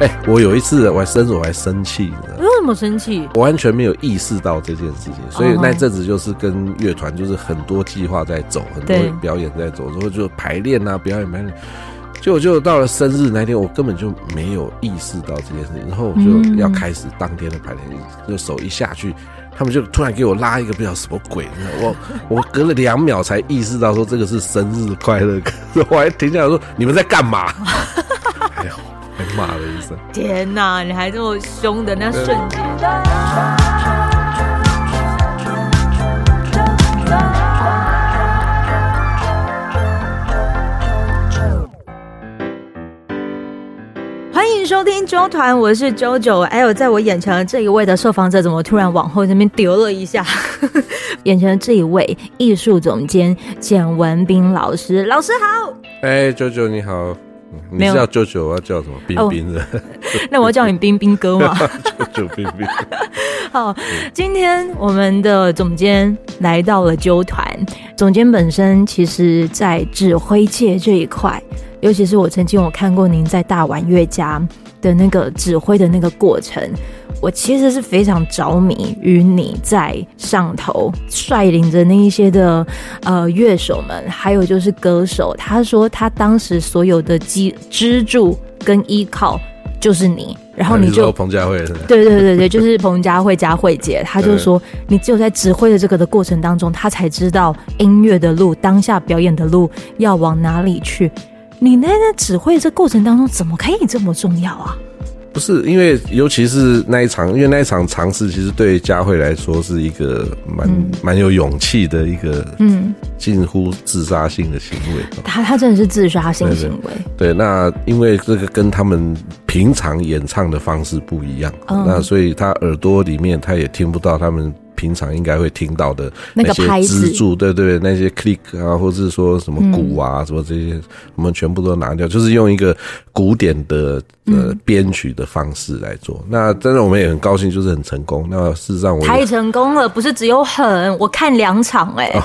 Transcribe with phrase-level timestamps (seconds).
[0.00, 2.12] 哎、欸，我有一次我还生日，我还生气？
[2.38, 3.28] 为什么生气？
[3.34, 11.54] 我完全没有意识到这件事情，所以那阵子就是跟乐团就是很多计划在走，很多表演在走，然后就排练啊，表演排练。
[12.20, 19.14] 结果就到了生日那天，我根本就没有意识到这件事情，然后我就要开始当天的排练，就手一下去，
[19.56, 21.46] 他们就突然给我拉一个不知道什么鬼，
[21.80, 21.96] 我
[22.36, 27.52] 我隔了两秒才意识到说这个是生日快乐歌， 我还停下来说你们在干嘛？
[28.56, 28.70] 哎呦！
[29.16, 29.96] 还骂了一声！
[30.12, 32.60] 天哪，你还这么凶的那瞬间！
[44.32, 46.40] 欢迎收听周团，我是啾啾。
[46.40, 50.24] 哎呦，在我眼前的这一位的受访者，怎么突然往后这边丢了一下？
[51.22, 55.72] 眼前的这一位艺术总监简文斌老师，老师好！
[56.02, 57.16] 哎，啾啾你好。
[57.70, 58.94] 你是叫舅舅，我要叫什么？
[59.06, 59.64] 冰冰的。
[60.30, 61.56] 那我要叫你冰冰哥吗？
[62.12, 62.66] 舅舅冰冰。
[63.52, 63.74] 好，
[64.12, 67.44] 今天我们的总监来到了纠团。
[67.96, 71.40] 总监本身其实，在指挥界这一块，
[71.84, 74.42] 尤其是我曾经我看过您在大玩乐家
[74.80, 76.66] 的那个指挥的那个过程。
[77.20, 82.66] 我其实是非常着迷于你在上头率领着那一些的
[83.02, 85.34] 呃乐手们，还有就是歌手。
[85.36, 89.38] 他说他当时所有的支支柱跟依靠
[89.78, 94.02] 就是你，然后你就彭佳慧是，对对对对，就是彭佳慧佳慧姐。
[94.06, 101.10] 她就说你只有在指挥的这个的过程当中，他才知道音乐的路，当下表演的路要往哪里去。
[101.58, 104.76] 你那在指挥这过程当中，怎么可以这么重要啊？
[105.32, 110.68] 不是，因为尤其是那一场，因为那一场尝试，其实对佳慧来说是一个蛮
[111.02, 115.02] 蛮、嗯、有勇气的一个，嗯，近乎自杀性的行为。
[115.24, 116.92] 他他真的是自杀性行为。
[117.16, 124.54] 对，对，那因为这个跟他们平常演唱的方式不一样，嗯、那所以他耳朵里面他也听不到他们。
[124.74, 130.80] 平常应该会听到的那些支柱，对对，那些 click 啊，或者是说什么鼓啊，嗯、什么这些，
[131.14, 132.76] 我们全部都拿掉，就是用一个
[133.12, 136.16] 古典的呃编曲的方式来做。
[136.24, 138.26] 嗯、那真的我们也很高兴，就是很成功。
[138.30, 142.22] 那事实上我太成功了，不是只有很，我看两场哎、欸，哦、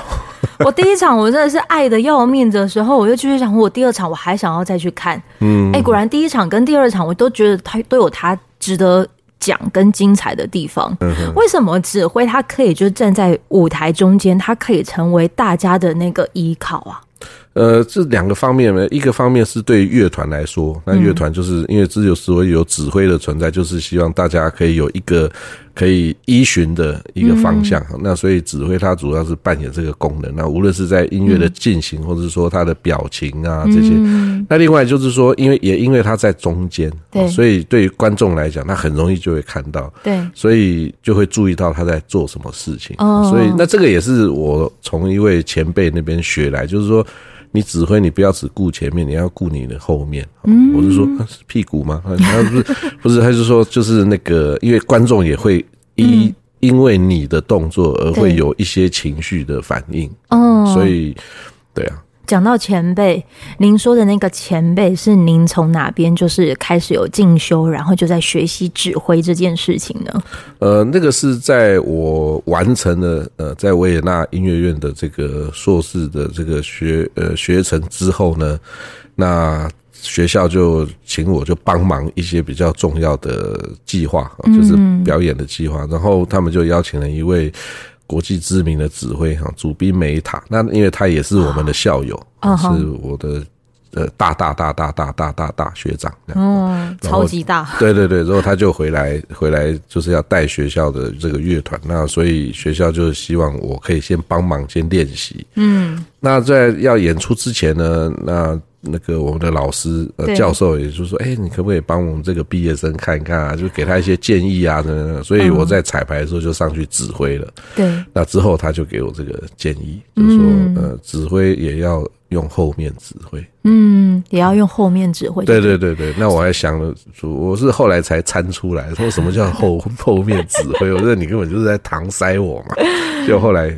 [0.66, 5.22] 我第一场我真的是爱的要命的时候，我就继续想，我第二场我还想要再去看。
[5.40, 9.08] 嗯，哎，果然第一场跟第二场我都觉得他都有他值得。
[9.40, 10.96] 讲跟精彩的地方，
[11.36, 17.02] 为什么指挥他可以就站在舞台中间，他可以成为大家的那个依靠啊？
[17.54, 25.30] 呃，这两个方面呢，一个方面是对乐团来说，那乐团就是因为只有所谓有指挥的存在，就是希望大家可以有一个
[25.74, 27.82] 可以依循的一个方向。
[27.94, 30.34] 嗯、那所以指挥它主要是扮演这个功能。
[30.36, 33.92] 那无论是在音乐的进行，或者是说他的表情啊这些。
[33.94, 42.96] 嗯、那另外就是说，因为也因为他在中间，对，所以对于观众来讲，他很容易就会看到，对，所以就会注意到他在做什么事情。
[43.00, 47.06] 哦，所以那这个也是我从一位前辈那边学来，就是说。
[47.52, 50.28] 你指挥，你不要只顾前面，你要顾你的后面。
[50.44, 52.02] 嗯，我是说，是屁股吗？
[52.06, 52.64] 他不是，
[53.02, 55.66] 不是，他是说，就是那个，因为观众也会
[55.96, 60.10] 因因为你的动作而会有一些情绪的反应。
[60.30, 61.16] 哦，所以，
[61.74, 62.04] 对啊。
[62.30, 63.26] 讲到前辈，
[63.58, 70.24] 您说的那个前辈是您从哪边就是开始有进修，然后就在学习指挥这件事情呢？
[70.60, 78.60] 呃，那个是在我完成了呃在维也纳音乐院的这个硕士的这个学呃学程之后呢，
[79.16, 87.52] 那学校就请我就帮忙一些比较重要的计划，就是表演的计划，嗯、然后他们就邀请了一位。
[88.10, 92.68] 国际知名的指挥哈，主宾梅塔，那因为他也是我们的校友，哦、是
[93.04, 93.46] 我的
[93.94, 108.60] 呃大大大大大大大大学长，嗯，超级大，对对对，然后他就回来回来就是要带学校的这个乐团，那所以学校就希望我可以先帮忙先练习，嗯，那在要演出之前呢，那。
[108.82, 113.56] 那个我们的老师呃教授，也就是说，哎、欸，你可不可以帮我们这个毕业生看一看啊？
[113.58, 115.24] 就给他一些建议啊等等。
[115.24, 117.48] 所以我在彩排的时候就上去指挥了。
[117.76, 120.46] 对，那之后他就给我这个建议，就是说，
[120.76, 123.46] 呃，指挥也要用后面指挥。
[123.64, 125.44] 嗯，也要用后面指挥。
[125.44, 130.92] 对对对对，那我还想了，我是后来才参出来，说什么叫后 后面指挥？
[130.94, 132.76] 我觉得你根本就是在搪塞我嘛。
[133.28, 133.78] 就后来。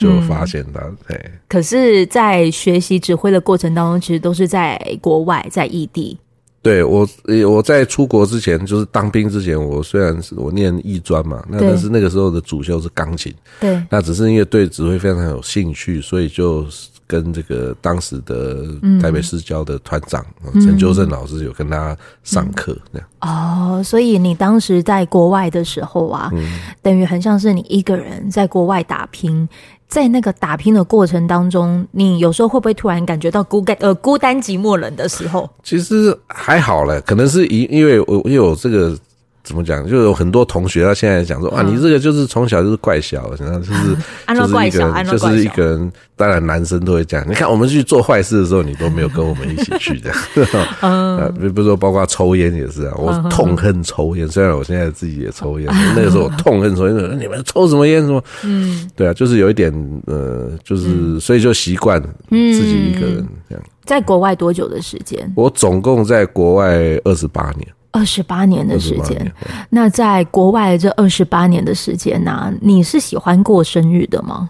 [0.00, 1.32] 就发现他，对、嗯。
[1.46, 6.18] 可是，在学习指挥的过程当中，其实都是在国外，在异地。
[6.62, 7.08] 对我，
[7.48, 13.32] 我在出国之前，就是当兵之前，我虽然是我念艺专嘛，那但是那个时候的主修是钢琴。
[13.60, 13.82] 对。
[13.90, 16.66] 那只是因为对指挥非常有兴趣，所以就
[17.06, 18.66] 跟这个当时的
[19.00, 23.08] 台北市交的团长陈秋胜老师有跟他上课这样。
[23.22, 29.48] 哦，所以你当时在国外的时候啊，嗯、等于很像是你一个人在国外打拼，
[29.90, 35.50] 在那个打拼的过程当中，你有时候会不会突然感觉到孤单呃孤单寂寞冷的时候？
[35.62, 38.96] 其实还好嘞，可能是因因为我有这个。
[39.42, 39.88] 怎么讲？
[39.88, 43.96] 就有很多同学他现在讲说啊，你这个就是从小就是怪小，然后就是
[44.34, 45.92] 就是一个人，就是一个人。
[46.16, 50.12] 当然男生都会讲，你看我们去做坏事的时候，你都没有跟我们一起去的。
[50.86, 55.66] 啊，比如说包括抽烟也是啊，我痛恨抽烟，虽然我现在自己也抽烟，
[55.96, 58.02] 那个时候我痛恨抽烟，你们抽什么烟？
[58.02, 58.22] 什么？
[58.44, 59.72] 嗯，对啊，就是有一点
[60.06, 61.98] 呃，就是所以就习惯
[62.28, 63.64] 自己一个人这样。
[63.86, 65.32] 在国外多久的时间？
[65.34, 67.66] 我总共在国外二十八年。
[67.92, 69.32] 二十八年的时间，
[69.68, 72.52] 那在国外这二十八年的时间呢、啊？
[72.60, 74.48] 你是喜欢过生日的吗？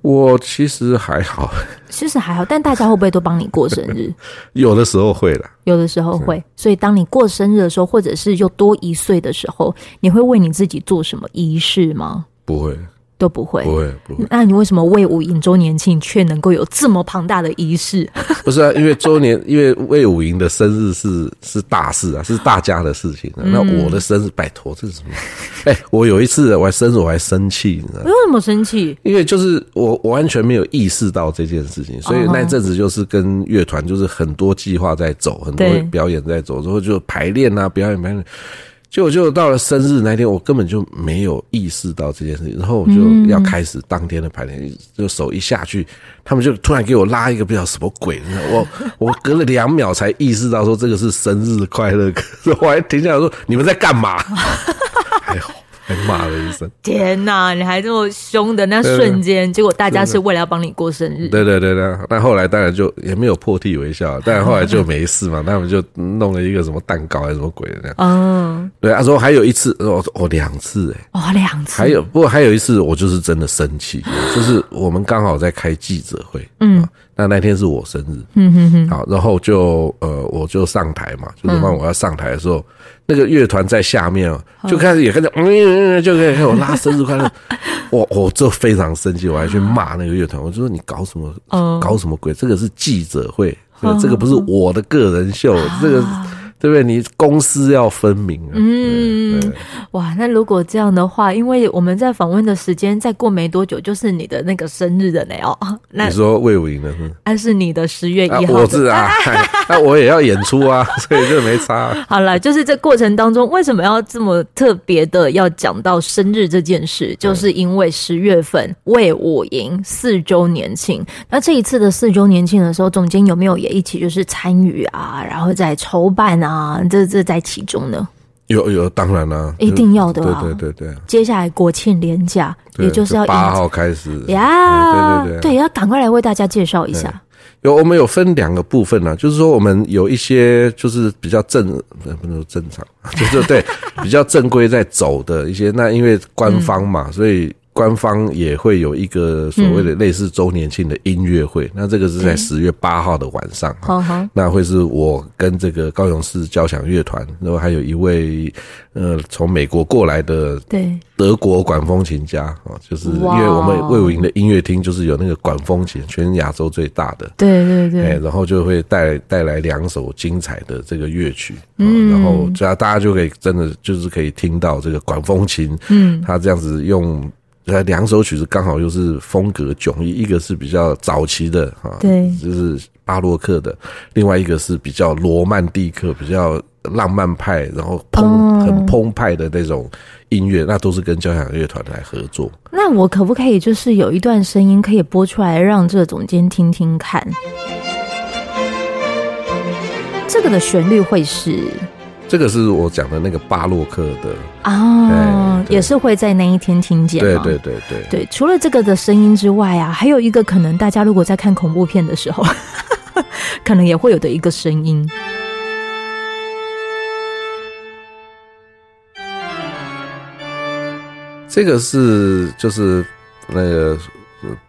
[0.00, 1.50] 我其实还好，
[1.90, 4.12] 其实还好，但大家会不会都帮你过生日？
[4.54, 6.42] 有的时候会啦，有的时候会。
[6.54, 12.26] 所以当你过生日的时候，或者是又多一岁的时候，你会为你自己做什么仪式吗？
[12.44, 12.78] 不会。
[13.18, 14.24] 都不会，不会，不会。
[14.30, 18.08] 那你为什么魏武营周年庆却能够有这么庞大的仪式？
[18.44, 23.42] 不是啊，因为周年，因为魏武营的生日是是大事啊，是大家的事情啊。
[23.42, 25.10] 嗯、那我的生日，拜托，这是什么？
[25.66, 28.04] 哎、欸，我有一次我还生日，我还生气，你知道吗？
[28.04, 28.96] 为什么生气？
[29.02, 38.16] 因为就是我我完全没有意识到这件事情，所以那阵子就是跟乐团就是很多计划在走，很多表演在走，然后就排练啊，表演排
[38.90, 45.86] 就就到了生日那天，我根本就没有意识到这件事情，然后我就要开始当天的排练，就手一下去，
[46.24, 48.20] 他们就突然给我拉一个不知道什么鬼，
[48.50, 48.66] 我
[48.98, 54.16] 我隔了两秒才意识到说这个是生日快乐歌，我还停下来说，你们在干嘛？
[55.22, 55.52] 还好。
[55.88, 56.70] 还骂了一声！
[56.82, 61.28] 天哪，你还这么凶的那瞬间，结果大家是为了要帮你过生日。
[61.28, 65.42] 对对对对，但后来当然就也没有破涕为笑， 但后来就没事嘛。
[65.46, 67.94] 他们就弄了一个什么蛋糕还是什么鬼的那样。
[67.96, 74.04] 嗯，对，他说还有一次，哦哦两次哎，哦两次，还有不过还有一次，我就是真的生气，
[74.36, 76.86] 就是我们刚好在开记者会，嗯，
[77.18, 82.64] 那那天是我生日，嗯哼哼，好，然后就呃我就上台嘛，就是当我要上台的时候。
[83.10, 84.38] 那个乐团在下面哦，
[84.68, 87.32] 就开始也开始嗯嗯嗯，就开始给我拉生日快乐，
[87.88, 91.34] 我我就非常生气，我还去骂那个乐团，我就说你搞什么
[91.80, 92.34] 搞什么鬼？
[92.34, 93.56] 这个是记者会，
[93.98, 96.04] 这个不是我的个人秀，这个。
[96.58, 96.82] 对不对？
[96.82, 98.52] 你公私要分明啊。
[98.54, 99.40] 嗯，
[99.92, 105.56] 哇，那如果这样的话，因为我们在访问的时间再过没多久，就是你的那个生日的呢哦。
[105.90, 106.92] 那你说魏武营的，
[107.24, 108.54] 那是你的十月一号。
[108.54, 109.08] 我是啊，
[109.68, 111.94] 那 我也要演出啊， 所以就没差。
[112.08, 117.14] 好了，就是这过程当中，为什么要这么特别的要讲到生日这件事？
[117.18, 121.04] 就是因为十月份魏武营四周年庆。
[121.30, 125.24] 那这一次的四周年庆的时候，总监有没有也一起就是参与啊？
[125.28, 126.47] 然后再筹办啊？
[126.48, 128.08] 啊，这这在其中呢？
[128.46, 130.22] 有有，当然了，一定要的。
[130.22, 135.22] 对对对对，接下来国庆连假，也就是要八号开始呀。
[135.24, 137.20] 对对对，要赶快来为大家介绍一下。
[137.60, 141.66] 有我们有分两个部分呢，就是说我们有一些就是比较正，
[142.22, 142.82] 不能说正常，
[143.14, 143.62] 就是对
[144.02, 145.70] 比较正规在走的一些。
[145.74, 147.54] 那因为官方嘛，所以。
[147.78, 158.52] 官方也会有一个所谓的类似周年庆的音乐会，嗯、那这个是在十月八号的晚上，嗯、那会是我跟这个高雄市交响乐团，然后还有一位
[158.94, 160.92] 呃从美国过来的对。
[161.16, 177.20] 德国管风琴家啊，就是因为我们魏武营的音乐厅就是有那个管风琴，全亚洲最大的，对对对，然后就会带带来两首精彩的这个乐曲，嗯，然后这样大家就可以真的就是可以听到这个管风琴，嗯，他这样子用。
[177.68, 183.70] 呃，两首曲子刚好又是风格迥异，一个是比较早期的哈，对，就是巴洛克的；
[184.14, 189.86] 另外一个是比较罗曼蒂克、比较浪漫派，然后澎很澎湃的那种
[190.30, 192.50] 音乐，那都是跟交响乐团来合作。
[192.70, 197.22] 那我可不可以就是有一段声音可以播出来，让这个总监听听看？
[200.26, 201.64] 这个的旋律会是？
[202.28, 207.20] 这个是我讲的那个巴洛克的啊，也是会在那一天听见。
[207.20, 212.44] 对对对对对，除了这个的声音之外啊，还有一个可能大家如果在看恐怖片的时候，
[213.64, 215.08] 可能也会有的一个声音。
[221.48, 223.02] 这个是就是
[223.48, 223.98] 那个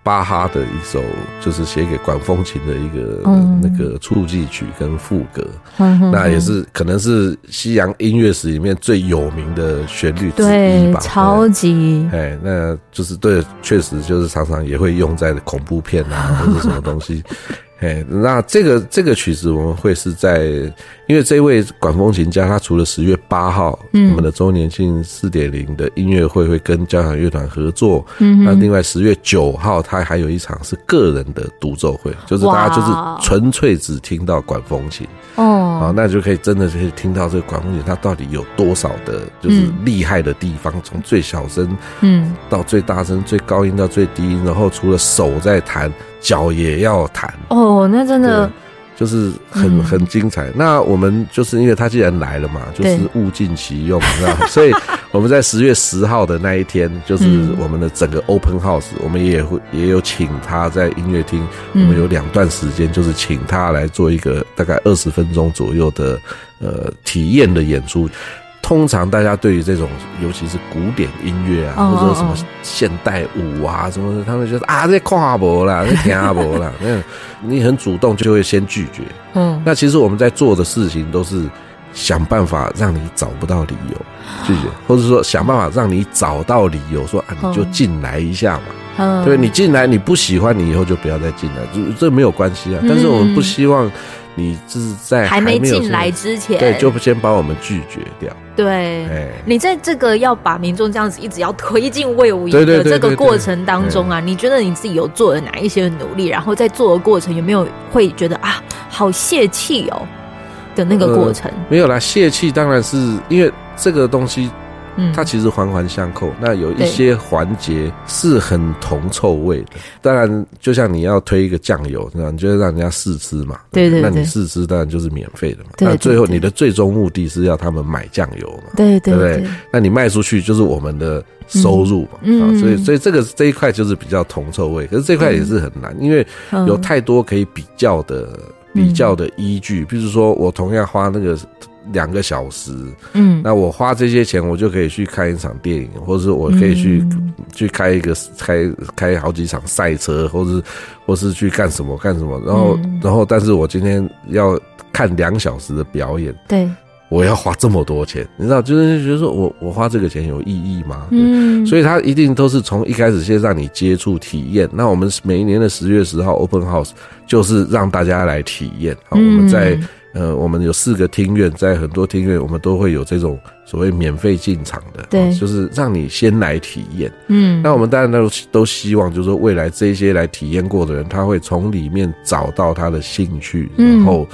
[0.01, 1.01] 巴哈的一首，
[1.39, 3.21] 就是写给管风琴的一个
[3.61, 5.45] 那个促进曲跟副歌，
[5.77, 12.07] 那也是可能是西洋音乐史里面最有名的旋律之一吧，超级。
[12.11, 17.23] 哎，那就是对，确实就是常常也会用在恐怖片啊或者什么东西。
[17.79, 20.43] 哎，那这个这个曲子我们会是在，
[21.07, 35.07] 因为这位管风琴家他除了十月八号，嗯，我们的周年庆四点零的音乐会会跟交响乐团合作，嗯，那另外十月九号他还有一场是个人的独奏会，就是大家就是纯粹只听到管风琴，
[35.41, 45.91] 哦，啊，那就可以真的可以听到这个管风琴它到底有多少的，就是厉害的地方，从最小声，嗯，到最大声，最高音到最低音，然后除了手在弹。
[46.21, 47.33] 脚也要弹。
[47.47, 48.51] 哦，那真的
[48.99, 50.51] 就是很很精彩。
[50.53, 54.45] 那我们就是因为他既然来了嘛，就是物尽其用，是吧？
[54.47, 54.73] 所以
[55.11, 57.23] 我们在十月十号的那一天，就是
[57.57, 61.41] 我们的整个 open house，我们也会也有请他在音乐厅，
[61.71, 66.19] 我们有两段时间，就是请他来做一个大概二十分钟左右的
[66.59, 68.09] 呃体验的演出。
[68.69, 69.89] 通常大家对于这种，
[70.21, 77.01] 尤其是古典音乐啊，或者什么现代舞啊什么的，他们觉得啊，这跨博啦， 这听博啦，那
[77.41, 79.01] 你很主动就会先拒绝。
[79.33, 81.49] 嗯，那其实我们在做的事情都是
[81.93, 83.97] 想办法让你找不到理由
[84.45, 88.63] 拒绝，或者说想办法让你找到理由说啊，你就进来一下嘛。
[88.97, 92.83] 嗯，对，你进来你不喜欢，你以后就不要再进来，这这没有关系啊。
[92.87, 93.91] 但是我们不希望。
[94.39, 98.31] 你就是在还没进来之前，对，就先把我们拒绝掉。
[98.55, 99.05] 对，
[99.45, 106.27] 你在这个要把民众这样子一直要推进魏武营的这个过程当中啊，你觉得你自己有做了哪一些努力？
[106.27, 110.01] 然后在做的过程有没有会觉得啊，好泄气哦
[110.75, 111.51] 的那个过程？
[111.69, 112.97] 没有啦，泄气当然是
[113.29, 114.49] 因为这个东西。
[115.13, 119.71] 它其实环环相扣，那有一些环节是很铜臭味的。
[120.01, 123.59] 当然，就像你要推一个酱油，那你就让人家试吃嘛。
[123.71, 125.69] 对对，那你试吃当然就是免费的嘛。
[125.79, 128.73] 那最后你的最终目的是要他们买酱油嘛？
[128.75, 129.43] 对对对。
[129.71, 132.19] 那你卖出去就是我们的收入嘛？
[132.23, 132.59] 嗯。
[132.59, 136.25] 所以所以这个这一块就是比较铜臭味，可是这块也是很难，因为
[136.67, 138.37] 有太多可以比较的
[138.73, 139.85] 比较的依据。
[139.85, 141.37] 比如说，我同样花那个。
[141.91, 142.71] 两个小时，
[143.13, 150.63] 嗯，那我花这些钱，我就可以去看一场电影，或者是我可以去、嗯、去开一个开开好几场赛车，或者是
[151.05, 154.59] 或是去干什么干什么，然后、嗯、然后，但是我今天要
[154.93, 156.69] 看两小时的表演，对，
[157.09, 161.07] 我要花这么多钱，你知道，就是觉得说我我花这个钱有意义吗？
[161.11, 164.69] 嗯，所以他一定都是从一开始先让你接触体验。
[164.71, 166.91] 那我们每一年的十月十号 Open House
[167.25, 169.79] 就是让大家来体验，好，我们在。
[170.13, 177.11] 呃，我们有四个厅院，在很多厅院，我们都会有这种所谓免费进场的，对，就是让你先来体验。
[177.27, 184.27] 嗯，那我们当然都都希望，就是说未来这些来体验过的人，他会从里面找到他的兴趣，然后。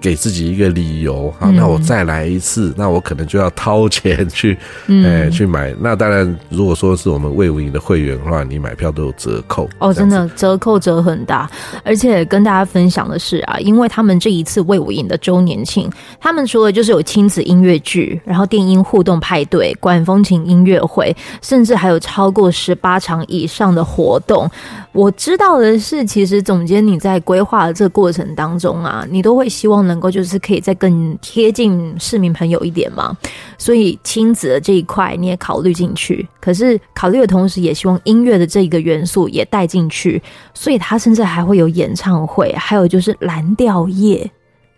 [0.00, 5.74] 给自己一个理由，好，那我再来一次，嗯、那我可能就要掏钱去，嗯、欸，去买。
[5.78, 9.68] 那当然，如果说是我们魏无影的会员的话，你买票都有折扣。
[9.78, 11.50] 哦，真的折扣折很大。
[11.84, 24.50] 而且跟大家分享的是啊，因为他们这一次魏无影的周年庆，他们除了就是有亲子音乐剧，然后电音互动派对、管风琴音乐会，甚至还有超过十八场以上的活动。
[24.92, 33.16] 我知道的是，其实总监你在规划的这个过程当中啊，你都会希望能够就是可以再更贴近市民朋友一点嘛。
[33.56, 40.20] 所以亲子的这一块你也考虑进去，可是考虑的同时也希望音乐的这一个元素也带进去。
[40.52, 44.28] 所以他甚至还会有演唱会，还有就是蓝调夜，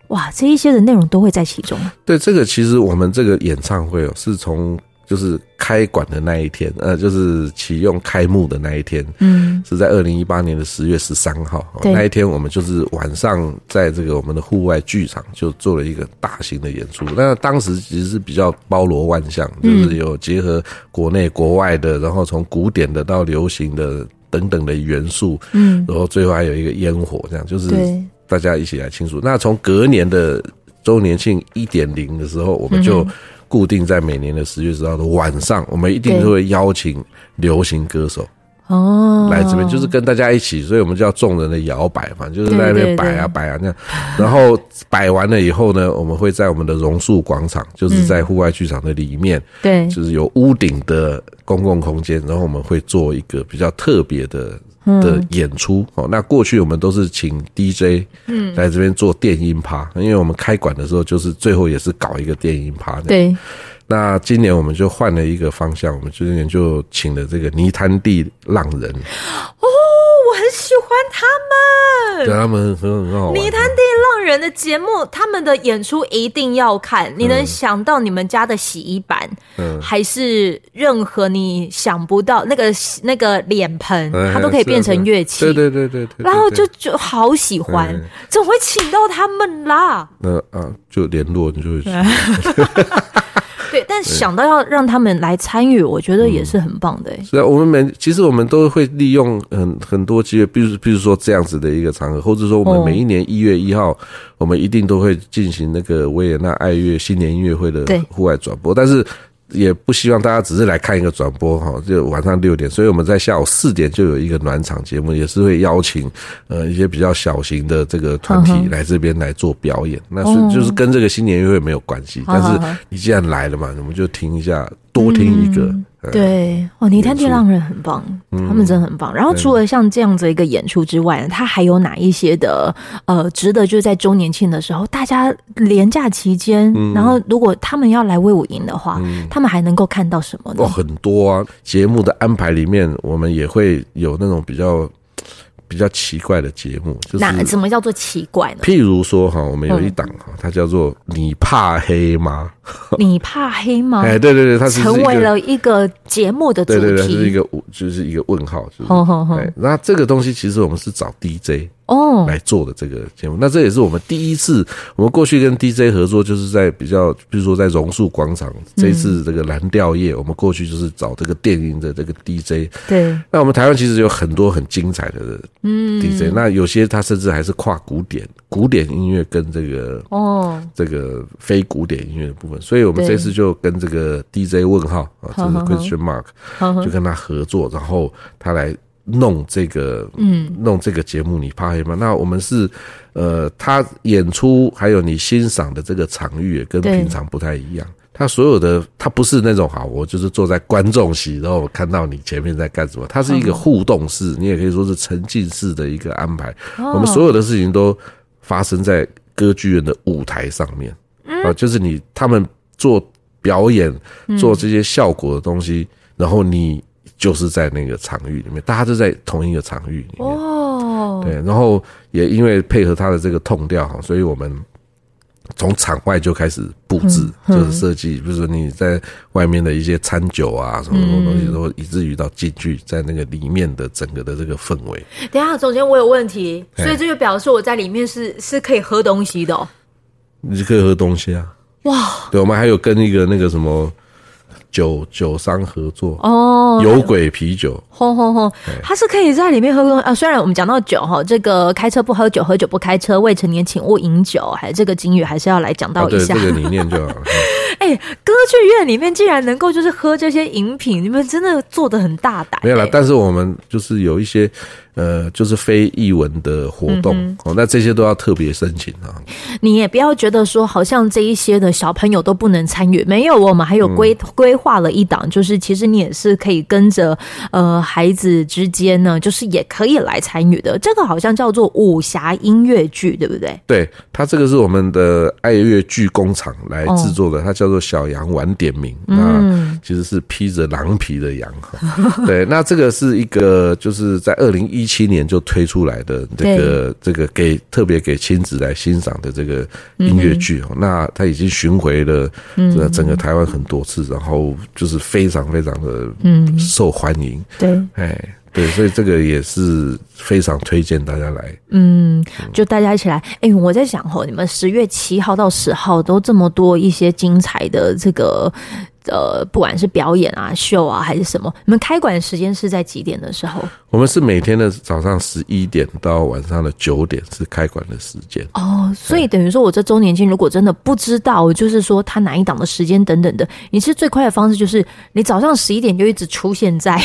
[0.09, 1.75] 哇，这一些的内容都会在其中。
[2.05, 4.77] 对，这个其实我们这个演唱会哦，是从。
[5.13, 11.63] 就是开馆的那一天，呃，就是启用开幕的那一天，嗯，是在二零一八年的十月十三号。
[11.83, 17.05] 对那一天，我们就是晚上在这个我们的户外剧场就做了一个大型的演出。
[17.15, 27.69] 那当时其实是比较包罗万象，就是有结合国内国外的，然后从古典的到流行的等等的元素，嗯，然后最后还有一个烟火，这样就是
[28.27, 29.19] 大家一起来庆祝。
[29.21, 30.43] 那从隔年的
[30.83, 33.07] 周年庆一点零的时候，我们就。
[33.49, 38.27] 固定在每年的十月十号的晚上，我们一定都会邀请流行歌手
[38.65, 43.75] 哦来这边，就是跟大家一起，所以我们叫众人的摇摆嘛，就是在那边摆啊摆啊那样。
[44.17, 44.59] 然后
[44.89, 54.59] 摆完了以后呢，我们会在我们的榕树广场，就是在户外剧场的里面，对，就是有屋顶的公共空间，然后我们会做一个比较特别的。
[54.85, 62.99] 的演出哦，那过去我们都是请 DJ 嗯来这边做电音趴，因为我们开馆的时候就是最后也是搞一个电音趴。
[63.01, 63.35] 对，
[63.87, 68.89] 那今年我们就换了一个方向，我们今年就请了这个泥滩地浪人。
[68.91, 69.67] 哦，
[70.33, 71.27] 我很喜欢他
[72.17, 73.35] 们，对他们很很好玩。
[73.35, 77.13] 泥潭地浪人的节目，他们的演出一定要看。
[77.15, 82.73] 你能想到你们家的洗衣板，嗯，还是任何你想不到那个
[83.03, 85.45] 那个脸盆，它都可以变成乐器。
[85.45, 86.15] 对对对对对。
[86.17, 87.93] 然后就就好喜欢，
[88.27, 90.09] 怎么会请到他们啦？
[90.17, 91.91] 那啊，就联络你就会去。
[93.73, 97.11] 对，但想到要让他们来参与，我觉得也是很棒的。
[97.23, 103.97] 是啊，我们每其实我们都会利用很很多机会，比如比如说这样子的一个场合，或者说我们每一年一月一号，
[104.37, 109.03] 我们一定都会进行那个维也纳爱乐新年音乐会的户外转播，但是。
[109.53, 116.09] 也不希望大家只是来看一个转播哈，就晚上六点，所以我们在下午四点就有一个暖场节目，也是会邀请
[116.47, 119.99] 呃一些比较小型的这个团体来这边来做表演。
[120.09, 125.73] 那是就是跟这个新年音乐会没有关系，但是你既然来了嘛，我们就听一下，多听一个。
[126.11, 129.13] 对哦，泥滩地浪人很棒，嗯、他们真的很棒。
[129.13, 140.63] 然后除了像这样子一个演出之外，他还有哪一些的呃值得就是在周年庆的时候，大家连假期间，嗯、然后如果他们要来威武营的话，嗯、他们还能够看到什么呢？
[140.63, 144.89] 哦，很多啊，节目的安排里面，我们也会有那种比较。
[145.73, 148.59] 比较奇怪的节目，就是那什么叫做奇怪呢？
[148.61, 152.51] 譬如说哈，我们有一档哈，它叫做“你怕黑吗？”
[152.97, 154.03] 你怕黑吗？
[154.03, 159.53] 哎，对对对，它是成为了一个节目的主题，对对对，是一个就是一个问号，就是。
[159.55, 161.67] 那这个东西其实我们是找 DJ。
[161.85, 164.65] 哦，来做的这个节目，那这也是我们第一次。
[164.95, 168.53] 我们过去跟 DJ 合作，就是在比较，比如说在榕树广场。
[168.75, 172.69] 这一次这个蓝调夜，我们过去就是找这个电音的这个 DJ。
[172.87, 173.17] 对。
[173.29, 182.61] 那我们台湾其实有很多很精彩的嗯 DJ，那有些他甚至还是跨古典、古典音乐跟这个哦这个非古典音乐的部分。
[182.61, 188.75] 所以我们这次就跟这个 DJ 问号啊，就是 Question Mark，就跟他合作，然后他来。
[189.05, 191.95] 弄这个，嗯，弄这个节目，你怕黑吗？
[191.99, 192.69] 那我们是，
[193.11, 197.85] 呃，他演出还有你欣赏的这个场域也跟平常不太一样。
[198.13, 203.05] 他所有的，他不是那种好，我就是坐在观众席，然后我看到你前面在干什么。
[203.07, 206.55] 它是一个互动式，你也可以说是沉浸式的一个安排。
[206.77, 207.97] 我们所有的事情都
[208.41, 209.05] 发生在
[209.35, 210.95] 歌剧院的舞台上面，
[211.43, 212.45] 啊，就是你他们
[212.77, 213.05] 做
[213.41, 213.93] 表演、
[214.37, 216.81] 做这些效果的东西，然后你。
[217.17, 220.27] 就是在那个场域里面，大家都在同一个场域里面。
[220.27, 224.53] 哦，对，然后也因为配合他的这个 tone 调哈，所以我们
[225.55, 229.01] 从场外就开始布置，就是设计，比如说你在
[229.33, 235.05] 外面的一些餐酒啊，什么什么东西，都以至于到进去在那个里面的整个的这个氛围。
[235.31, 239.67] 等一下，总监，我有问题，所以这就表示我在里面是是可以喝东西的。
[240.41, 241.53] 你可以喝东西啊！
[241.83, 243.89] 哇，对，我们还有跟一个那个什么。
[244.73, 250.13] 酒酒商合作哦，有鬼啤酒，吼吼吼，它是可以在里面喝啊。
[250.15, 256.33] 虽然我们讲到酒哈，这个开车不喝酒，喝酒不开车，未成年请勿饮酒，还这个金语还是要来讲到一下。
[256.33, 257.13] 啊、这个理念就好。
[257.77, 262.65] 哎、欸，歌剧院里面竟然能够就是喝这些饮品，你们真的做的很大胆、欸。
[262.65, 264.49] 没有啦，但是我们就是有一些。
[264.95, 269.09] 呃，就是非译文的活动、嗯、哦，那这些都要特别申请啊。
[269.61, 277.17] 你也不要觉得说，好像这一些的小朋友都不能参与，没有，我们还有规规划了一档，就是其实你也是可以跟着
[277.49, 280.77] 呃孩子之间呢，就是也可以来参与的。
[280.77, 283.59] 这个好像叫做武侠音乐剧，对不对？
[283.65, 291.51] 对，它这个是我们的爱乐剧工厂来制作的，哦、它叫做小羊晚点名，嗯，那其实是披着狼皮的羊。
[292.27, 294.82] 对，那这个是一个就是在二零一。
[294.83, 299.65] 一七年就推出来的这个这个给特别给亲子来欣赏的这个
[299.95, 307.41] 音乐剧哦，嗯、那他已经巡回了这整个台湾很多次，嗯、然后就是非常非常的嗯受欢迎。
[307.57, 311.57] 对，哎对，所以这个也是非常推荐大家来。
[311.69, 313.15] 嗯，就大家一起来。
[313.15, 318.51] 哎、欸，我在想哦，你们十月七号到十号都这么多一些精彩的这个。
[319.07, 323.61] 呃，不管是表演啊、秀啊，还是什么，你们开馆时间是在几点的时候？
[323.89, 328.43] 我们是每天的早上十一点到晚上的九点是开馆的时间。
[328.53, 336.99] 哦，所以等于说我这周年庆如果真的不知道，就是说他哪一档的时间等等的，你是最快的方式就是你早上十一点就一直出现在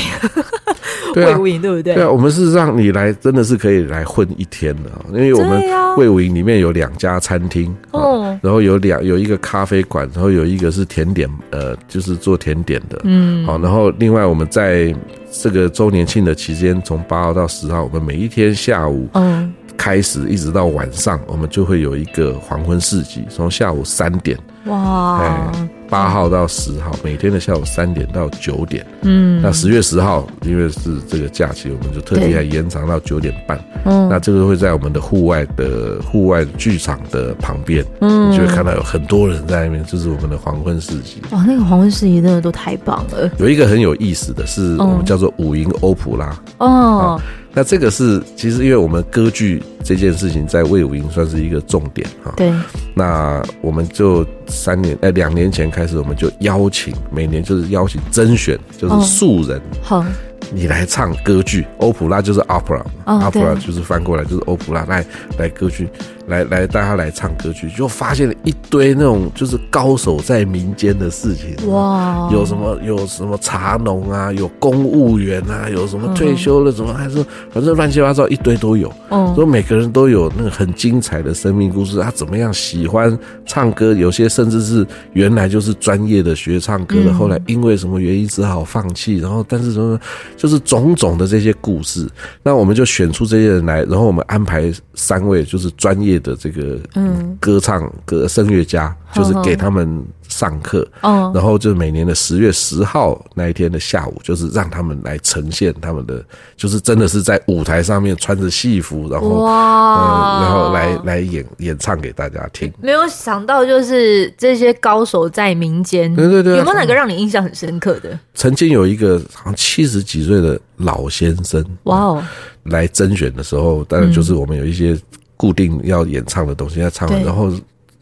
[1.15, 1.95] 卫武营，对不对？
[1.95, 5.63] 对啊，我们是让你来，真的是可以来混一天的，因为我们
[5.97, 11.77] 卫武营里面有两家餐厅，哦，然后有两有一个咖啡馆，然后有一个是甜点，呃。
[11.88, 14.94] 就是做甜点的，嗯，好，然后另外我们在
[15.33, 25.51] 这个周年庆的期间，从八号到十号，我们每一天下午，嗯，开始一直到晚上，我们就会有一个黄昏市集，从下午三点，哇，
[25.88, 28.85] 八号到十号，每天的下午三点到九点。
[29.03, 33.59] 嗯，那十月十号，因为是这个假期，我们就特别还延长到九点半。
[33.85, 41.22] 嗯，那这个会在我们的户外的户外剧场的旁边，嗯，你就会看到有很多人在那边，就是我们的黄昏市集。
[41.31, 43.31] 哇，那个黄昏市集真的都太棒了。
[43.38, 46.38] 有一个很有意思的是，我们叫做五营欧普拉。
[46.59, 47.20] 哦。
[47.53, 52.33] 那这个是其实，因为我们歌剧这件事情在魏武营算是一个重点哈。
[52.37, 52.53] 对。
[52.95, 59.61] 那我们就三年哎两年前开始，我们就邀请每年就是邀请甄选，就是素人。
[59.83, 60.05] 好。
[60.51, 65.05] 你来唱歌剧，欧普拉就是 opera，opera 就是翻过来就是欧普拉，来
[65.37, 65.87] 来歌剧，
[66.29, 71.57] 来来大家来唱歌曲，就发现了一堆那种就是高手在民间的事情。
[71.69, 78.93] 哇，有什么有什么茶农啊，有公务员啊，有什么退休了什么，还是反正乱七八糟一堆都有。
[79.11, 82.01] 嗯，所以每个人都有那个很精彩的生命故事。
[82.01, 83.93] 他怎么样喜欢唱歌？
[83.95, 89.17] 有些甚至是原来就是专业的学唱歌的，后来因为什么原因只好放弃。
[89.17, 89.99] 然后但是什么？
[90.37, 92.09] 就是种种的这些故事，
[92.43, 97.37] 那我们就选出这些人来，然后我们安排三位就是专业的这个嗯。
[97.40, 106.22] 歌唱歌声乐家，就是给他们上课，嗯，然后就每年的十月十号那一天的下午，就是让他们来呈现他们的，
[106.57, 112.72] 就是真的是在舞台上面穿着戏服，然后哇，然后来来演演唱给大家听。
[112.83, 118.18] 没有想到就是这些高手在民间，对对对，有没有哪个让你印象很深刻的？
[118.35, 122.24] 曾经有一个好像七十几岁的老先生，哇哦，
[122.64, 124.98] 来甄选的时候，当然就是我们有一些
[125.38, 127.51] 固定要演唱的东西要唱，然后。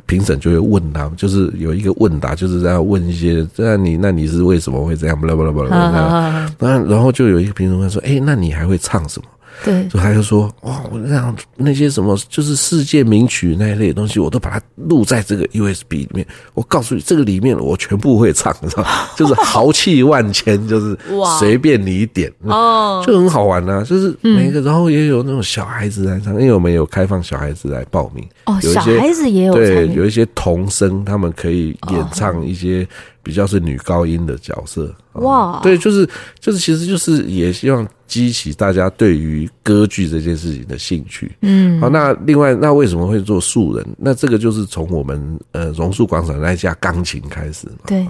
[0.09, 5.21] 评审就会问他，就是有一个问答，就是在问一些，那你那你是为什么会这样？
[5.21, 9.29] 巴拉巴拉巴拉，那然后就有一个评审会说，哎，那你还会唱什么？
[9.65, 16.27] 对，就他就说哇，我那样那些什么就是世界名曲那一类的东西，我都把它录在这个 USB 里面。
[16.55, 19.11] 我告诉你，这个里面我全部会唱，是吧？
[19.17, 20.97] 就是豪气万千，就是
[21.39, 23.83] 随便你点哦，就很好玩呐、啊。
[23.83, 32.87] 就是每一个，然后也有那种小孩子来唱，因为我们有开放小孩子来报名哦，小孩子也有对，有一些童声，他们可以演唱一些。
[33.27, 41.37] 比较是女高音的角色哇，对，就是就是，其实就是也希望激起大家对于歌剧这件事情的兴趣。
[41.43, 43.87] 嗯，好，那另外，那为什么会做素人？
[43.99, 47.85] 那这个就是从我们呃榕树广场那架钢琴开始嘛。
[47.87, 48.07] 对，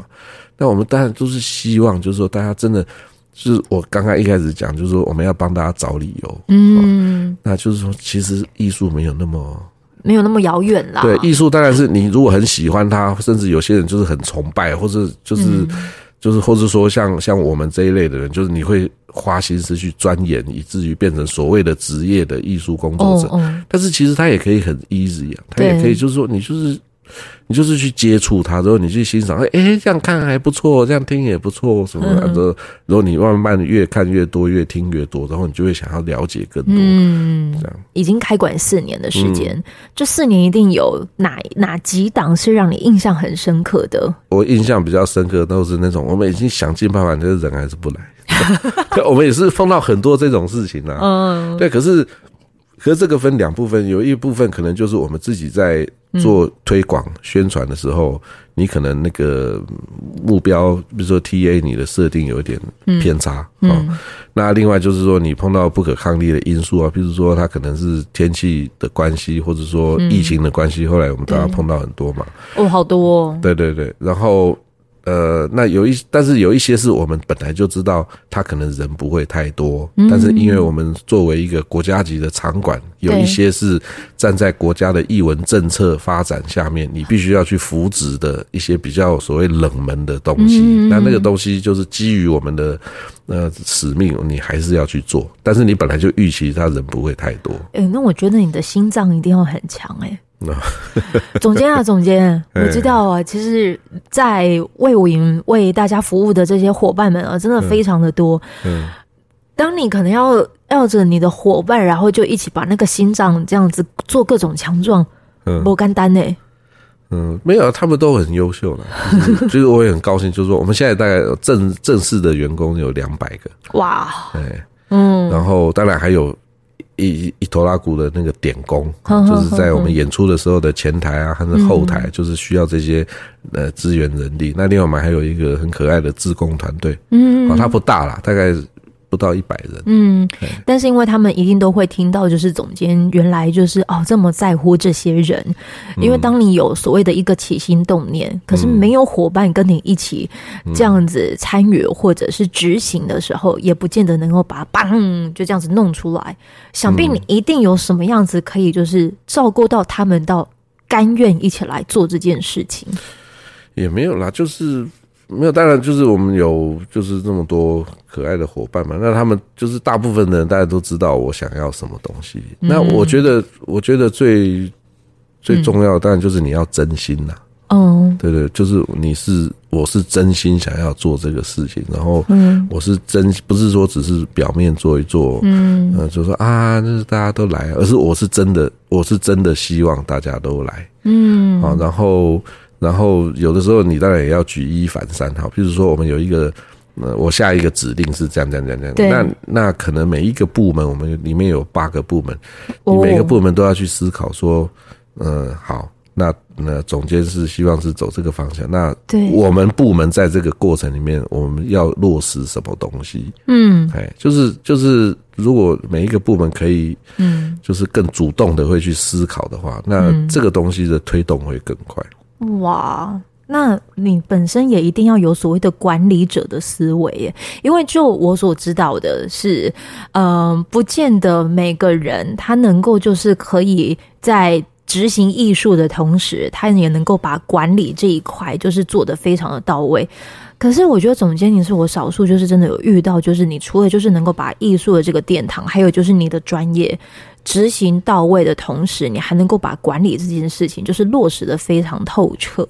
[0.57, 2.85] 那我们当然都是希望，就是说大家真的，
[3.33, 6.41] 就是我刚刚一开始讲，就是说我们要帮大家找理由。
[6.49, 9.61] 嗯，那就是说，其实艺术没有那么。
[10.03, 11.03] 没有那么遥远啦。
[11.03, 15.69] 对，艺术当然是你如果很喜欢它，甚至有些人就是很崇拜，或者就是、嗯、
[16.21, 23.29] 就是，或者说像像我们这一类的人，就是你会花心思去钻研，以至于变成所谓的职业的艺术工作者。
[23.29, 26.79] 哦哦、但是其实他也可以很 easy 啊，他也可以就是说，你就是。
[27.49, 32.55] 你就是去接触它，然后你去欣赏，哎、欸，这样看还不错，这样听也不错，什么的。
[32.87, 36.75] 然后你慢慢越看越多，越听越多，然后你就会想要了解更多。
[36.77, 37.77] 嗯，这样。
[37.93, 39.63] 已经开馆四年的时间，
[39.95, 44.13] 这、嗯、四年一定有哪哪几档是让你印象很深刻的？
[44.31, 47.97] 我印象比较深刻都是那种，我们已经想尽办法，但是人还是不来。
[49.07, 50.99] 我们也是碰到很多这种事情啊。
[51.01, 52.07] 嗯，对，可是。
[52.79, 55.89] 可是这个分两部分，有一部分可能就是我们自己在
[56.21, 58.21] 做推广宣传的时候，
[58.55, 59.63] 你可能那个
[60.23, 62.61] 目标，比如说 TA 你的设定有一点
[63.01, 63.99] 偏差啊。
[64.35, 70.87] 那另外就是说，你碰到不可抗力的因素啊，比如说它可能是天气的关系，或者说疫情的关系。
[70.87, 72.27] 后来我们大家碰到很多嘛。
[72.57, 73.39] 哦，好多哦。
[73.41, 74.57] 对对对，然后。
[75.07, 83.81] 呃，那有一，但是有一些是我们本来就知道，他可能人不会太多，嗯、但是因为我们作为一个国家级的场馆，有一些是
[84.17, 90.61] 站在国家的艺文政策发展下面，你必须要去扶植的一些比较所谓冷门的东西。
[90.61, 92.81] 嗯、那那个东西就是基于我们的
[93.27, 97.53] 呃使命，你还是要去做，但是你本来就预期他人不会太多。
[97.75, 100.19] 哎、欸，那我觉得你的心脏一定要很强哎、欸。
[101.41, 103.23] 总监啊，总监， 我知道啊。
[103.23, 103.79] 其实，
[104.11, 108.41] 在魏武营为大家服务的这些伙伴们啊，真的非常的多。
[108.65, 108.87] 嗯，
[109.55, 115.05] 当你可能要要着你的伙伴，然后就一起把那个心脏这样子做各种强壮，
[115.47, 116.37] 嗯，不干单呢。
[117.11, 118.85] 嗯，没有，他们都很优秀了。
[119.49, 123.51] 就是我也很高兴，就是说我们现在大概正正式的员工有两百个。
[123.79, 126.37] 哇，对，嗯，然后当然还有。
[126.97, 128.93] 一一头拉鼓的那个点工，
[129.29, 133.07] 就是在我们演出的时候的前台啊，还是后台，就是需要这些
[133.53, 134.55] 呃资源人力。
[134.57, 138.55] 那另外我们还有一个很可爱的自工团队，嗯，啊，它不大啦，大概
[139.17, 139.83] 不不到一百人。
[139.87, 140.29] 嗯，
[140.67, 145.43] 但是因为他们一定都会听到，就是总监原来就是哦这么在乎这些人，
[145.97, 150.29] 因为当你有所谓的一个起心动念，嗯、可是没有伙伴跟你一起
[150.75, 156.37] 这样子参与或者是执行的时候，嗯、也不见得能够把它砰就这样子弄出来。
[156.75, 160.47] 想必你一定有什么样子可以就是照顾到他们到
[160.87, 162.87] 甘愿一起来做这件事情。
[163.73, 164.87] 也没有啦，就是。
[165.29, 168.97] 没有，当然就是我们有就是这么多可爱的伙伴嘛。
[169.01, 172.41] 那他们就是大部分的人，大家都知道我想要什么东西。
[172.61, 174.73] 嗯、那我觉得，我觉得最
[175.43, 177.35] 最重要的当然就是你要真心呐。
[177.71, 182.25] 哦、嗯，对对，就是你是我是真心想要做这个事情，然后
[182.71, 192.41] 我是真不是说只是表面做一做，嗯，呃、就说啊，就是大家都来，而是我是真的，我是真的希望大家都来，嗯，啊，然后。
[192.79, 196.53] 然后有的时候你当然也要举一反三哈，比如说我们有一个，
[197.01, 202.37] 呃，我下一个指令是这样这样这样这样，那那可能每一个部门我们里面有八个部门，
[202.85, 204.69] 你每个部门都要去思考说，
[205.17, 208.95] 嗯、呃，好，那那总监是希望是走这个方向，那
[209.33, 213.33] 我们部门在这个过程里面我们要落实什么东西？
[213.47, 222.05] 嗯，哎，就是就是如果每一个部门可以，嗯，就是更主动的会去思考的话，那这个东西的推动会更快。
[222.61, 229.73] 哇，那你本身也一定要有所谓的管理者的思维耶，因为就我所知道的是，
[230.13, 240.09] 嗯、呃，不见得每个人他能够就是可以在执行艺术的同时，他也能够把管理这一块就是做得非常的到位。
[240.59, 246.99] 可是我觉得总监你是我少数就是真的有遇到，就是你除了就是能够把艺术的这个殿堂，还有就是你的专业。
[247.45, 252.67] 执行到位的同时，你还能够把管理这件事情就是落实的非常透彻。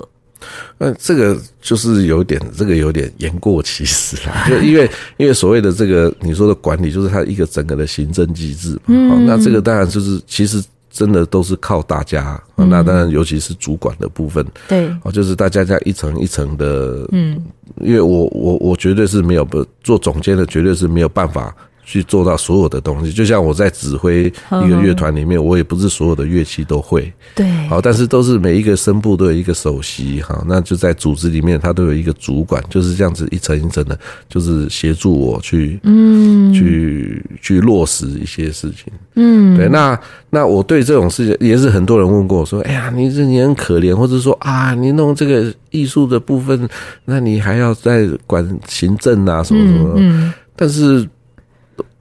[0.76, 4.46] 那这个就是有点，这个有点言过其实啦。
[4.46, 8.80] 就因为 因为所谓的这个你说的管理，就是它一个整个的行政机制嘛。
[8.88, 10.62] 嗯，那这个当然就是其实
[10.96, 12.42] 真的都是靠大家。
[12.54, 17.06] 那当然尤其是主管的部分，对，哦，就是大家在一层一层的。
[17.12, 17.44] 嗯，
[17.82, 21.54] 因为我我我绝对是没有不做总监的，绝对是没有办法。
[21.88, 27.10] 去做到所有的东西，就像我在指挥一个乐团里面，我也不是所有的乐器都会。
[27.36, 33.96] 对，好，但是都是每一个声部都有一个首席哈，那就在组织里面，他都有一个主管，就是这样子一层一层的，
[34.28, 38.92] 就是协助我去，嗯，去去落实一些事情。
[39.14, 39.96] 嗯，对，那
[40.28, 46.68] 那我对这种事情也是很多人问过我说，哎呀，你这你很可怜，或者说啊，你弄这个艺术的部分，
[47.04, 51.08] 那你还要再管行政啊什么什么，嗯，但是。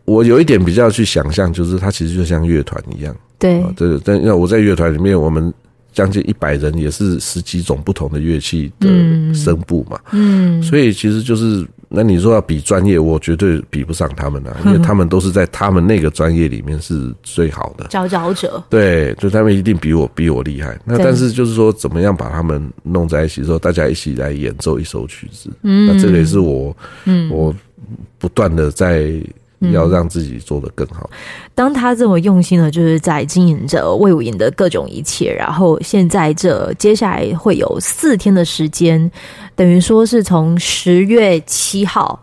[0.06, 5.52] 我有一点比较去想象，就是它其实就像乐团一样，对，这个但因为我在乐团里面，我们
[5.92, 8.88] 将近一百人，也是十几种不同的乐器的
[9.34, 17.88] 声部嘛，嗯，所以其实就是那你说要比专业，我绝对比不上他们啊， 因为他们都是在他们那个专业里面是最好的。
[17.88, 20.80] 佼佼者，对，就他们一定比我比我厉害。
[20.86, 27.56] 那但是就是说，怎么样把他们弄在一起之后，大家一起来演奏一首曲子，嗯，那这个也是我，嗯，我
[28.20, 29.12] 不断的在。
[29.72, 31.10] 要让自己做得更好。
[31.54, 35.34] 当他这么用心的，就是在经营着魏武营的各种一切。
[35.34, 39.10] 然后现在这接下来会有四天的时间，
[39.56, 42.20] 等于说是从十月七号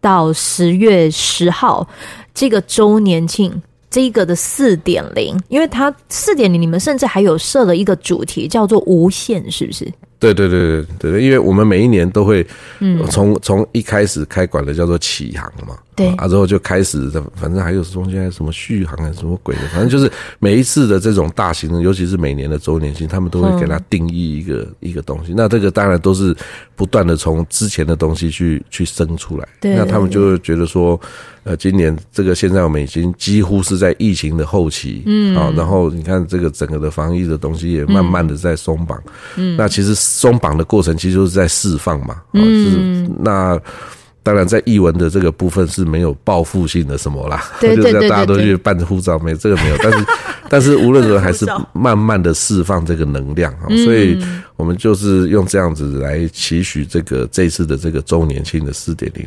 [0.00, 1.86] 到十月十号
[2.34, 9.90] 这个周年庆这个的四点零，因为它四点零，你们甚至还有设了一个主题叫做无限，是不是？
[10.18, 12.46] 对对对对对对，因为我们每一年都会
[12.80, 15.76] 嗯从从一开始开馆的叫做启航嘛。
[15.96, 25.32] 对啊，之后就开始，反正还有中间什么续航啊，什么鬼的，反正就是每一次的这种大型的，尤其是每年的周年庆，他们都会给它定义一个、嗯、一个东西。
[25.34, 26.36] 那这个当然都是
[26.74, 29.48] 不断的从之前的东西去去生出来。
[29.58, 31.00] 对，那他们就会觉得说，
[31.44, 39.02] 呃，今年这个现在我们已经几乎是在疫情的后期，嗯，啊，然后你看这个整个的防疫的东西也慢慢的在松绑，
[39.36, 43.58] 嗯，那其实松绑的过程其实就是在释放嘛，嗯，就是那。
[44.26, 50.06] 当然，在译文的这个部分是没有报复性的什么啦， 对 对对大家都去办护照，没这个没有，但是
[50.50, 54.18] 但是无论如何还是慢慢的释放这个能量啊，所以。
[54.58, 59.22] 我们就是用这样子来期许这个这次的这个周年庆的四点零。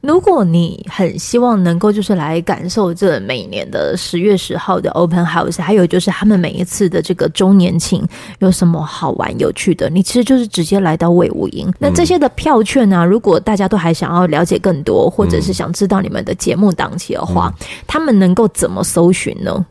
[0.00, 8.02] 如果你很希望能够就是来感受这每年的十月十号的 Open House，还有就是他们每一次的这个周年庆
[8.38, 11.70] 有什么好玩有趣的，你其实就是直接来到魏武营。
[11.78, 17.52] 那这些的票券呢、啊，如果大家都还想要了解更多，或者是想知道你们的节目档期的话，
[17.86, 19.66] 他们能够怎么搜寻呢？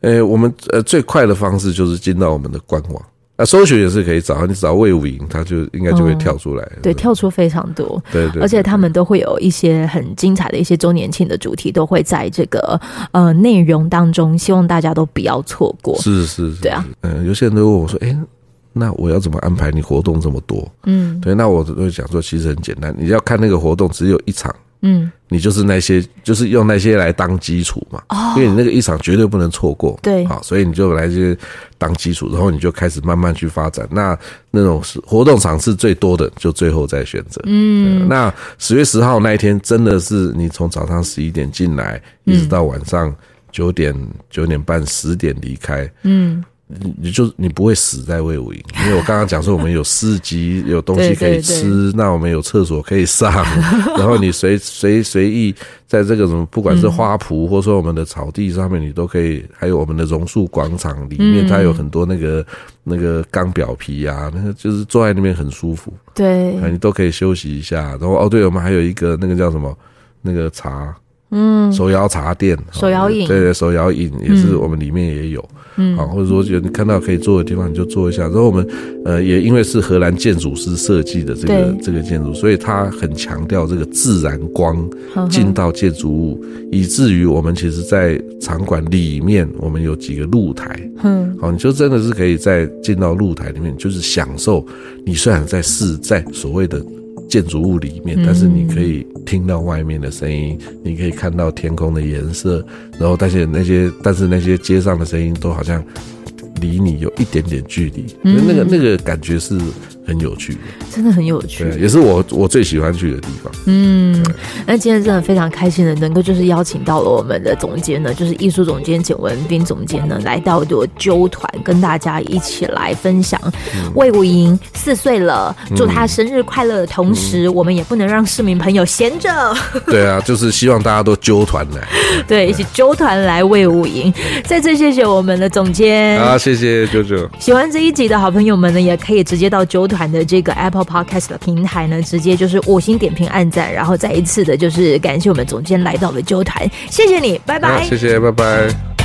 [0.00, 3.02] 呃，我们呃最快的方式就是进到我们的官网。
[3.36, 6.68] 啊，搜寻也是可以找，你找魏武营，他就应该就会跳出来。
[6.74, 8.02] 嗯、对，跳出非常多。
[8.10, 12.80] 对而且他们都会有一些很精彩的一些周年庆的主题，都会在这个
[13.12, 15.96] 呃内容当中，希望大家都不要错过。
[16.00, 16.84] 是是是，对啊。
[17.02, 18.18] 嗯，有些人都问我说：“哎、欸，
[18.78, 24.54] 那我要怎么安排你活动这么多？”嗯，对，那我都会讲说，其实很简单，你要看那个活动只有一场。
[24.80, 31.36] 嗯，你就是那些，就是用那些来当基础嘛，哦，因为你那个一场绝对不能错过，对，好，所以你就来这些
[31.76, 33.88] 当基础，然后你就开始慢慢去发展。
[33.90, 34.16] 那
[34.52, 37.42] 那种是活动场次最多的，就最后再选择。
[37.46, 43.12] 嗯，那十月十号那一天，真的是你从早上十一点进来，一直到晚上
[43.50, 43.92] 九点
[44.30, 45.90] 九点半十点离开。
[46.04, 46.44] 嗯。
[46.68, 53.32] 你你就你不会死在魏武营，因为我刚刚讲说我们有市集，有东西可以吃，那我们有厕所可以上，
[53.96, 55.54] 然后你随随随意
[55.86, 62.44] 在这个什么，不管是花圃，或者说我们的草地上面，你都可以，还有我们的榕树广场里面，它有很多那个
[62.84, 67.96] 那个钢表皮啊，那个就是坐在那边很舒服，对，你都可以休息一下。
[67.98, 69.74] 然后哦，对，我们还有一个那个叫什么
[70.20, 70.94] 那个茶。
[71.30, 75.46] 嗯，手摇茶店，手摇饮，对对，手摇饮也是我们里面也有，
[75.78, 78.24] 嗯，好，或者说有你看到可以坐的地方，你就坐一下。
[78.24, 78.66] 然后我们
[79.04, 84.76] 呃也因为是荷兰建筑师设计的这个这个建筑，所以他很强调这个自然光
[85.30, 94.66] 进到建筑物，以至于我们其实，在场馆里面我们有几个露台，嗯，好，你就真的是可以在进到露台里面，就是享受
[95.06, 96.84] 你虽然在是在所谓的。
[97.28, 102.64] 建筑物里面，但是你可以听到外面的声音，嗯，你可以看到天空的颜色，
[102.98, 105.84] 然后但是那些，但是那些街上的声音都好像
[106.62, 109.58] 离你有一点点距离，嗯，那个那个感觉是。
[110.08, 110.56] 很有趣，
[110.90, 113.52] 真的很有趣，对，也是我我最喜欢去的地方。
[113.66, 114.24] 嗯，
[114.66, 123.38] 那今天真的非常开心的，能够就是邀请到了我们的总监呢，就是艺术总监简文斌总监呢，来到我揪团，跟大家一起来分享。
[123.94, 129.54] 魏武营四岁了，祝他生日快乐的同时，嗯，我们也不能让市民朋友闲着。
[129.84, 131.86] 对啊，就是希望大家都揪团来，
[132.26, 134.10] 对，一起揪团来魏武营。
[134.46, 137.28] 再次谢谢我们的总监，啊，谢谢舅舅。
[137.38, 139.97] 喜欢这一集的好朋友们呢，也可以直接到揪团。
[140.06, 148.97] 的这个 Apple Podcast 的平台呢，直接就是五星点评、按赞，然后再一次的，就是感谢我们总监来到了揪团，谢谢你，拜拜，谢谢，拜拜。